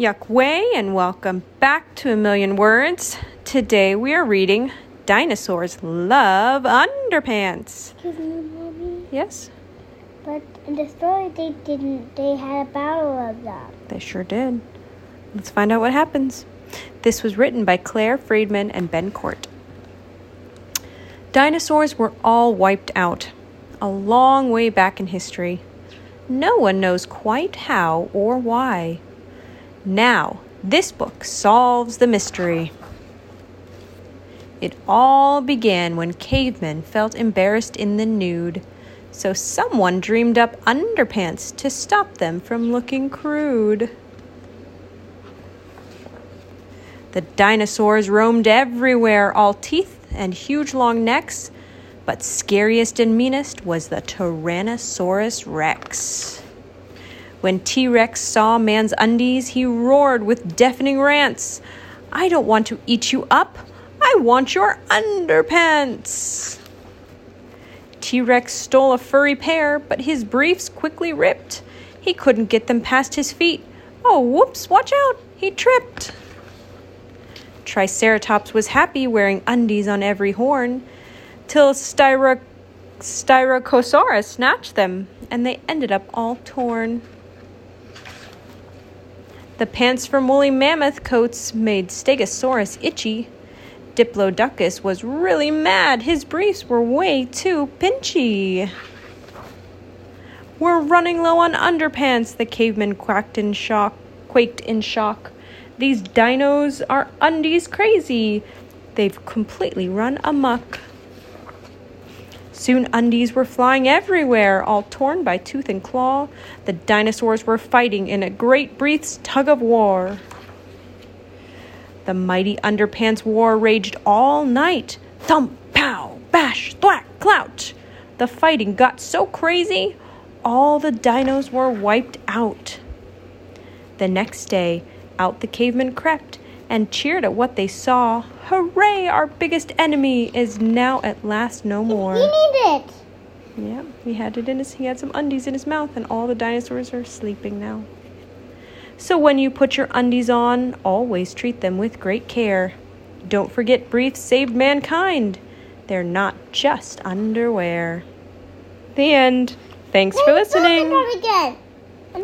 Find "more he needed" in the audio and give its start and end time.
141.84-142.88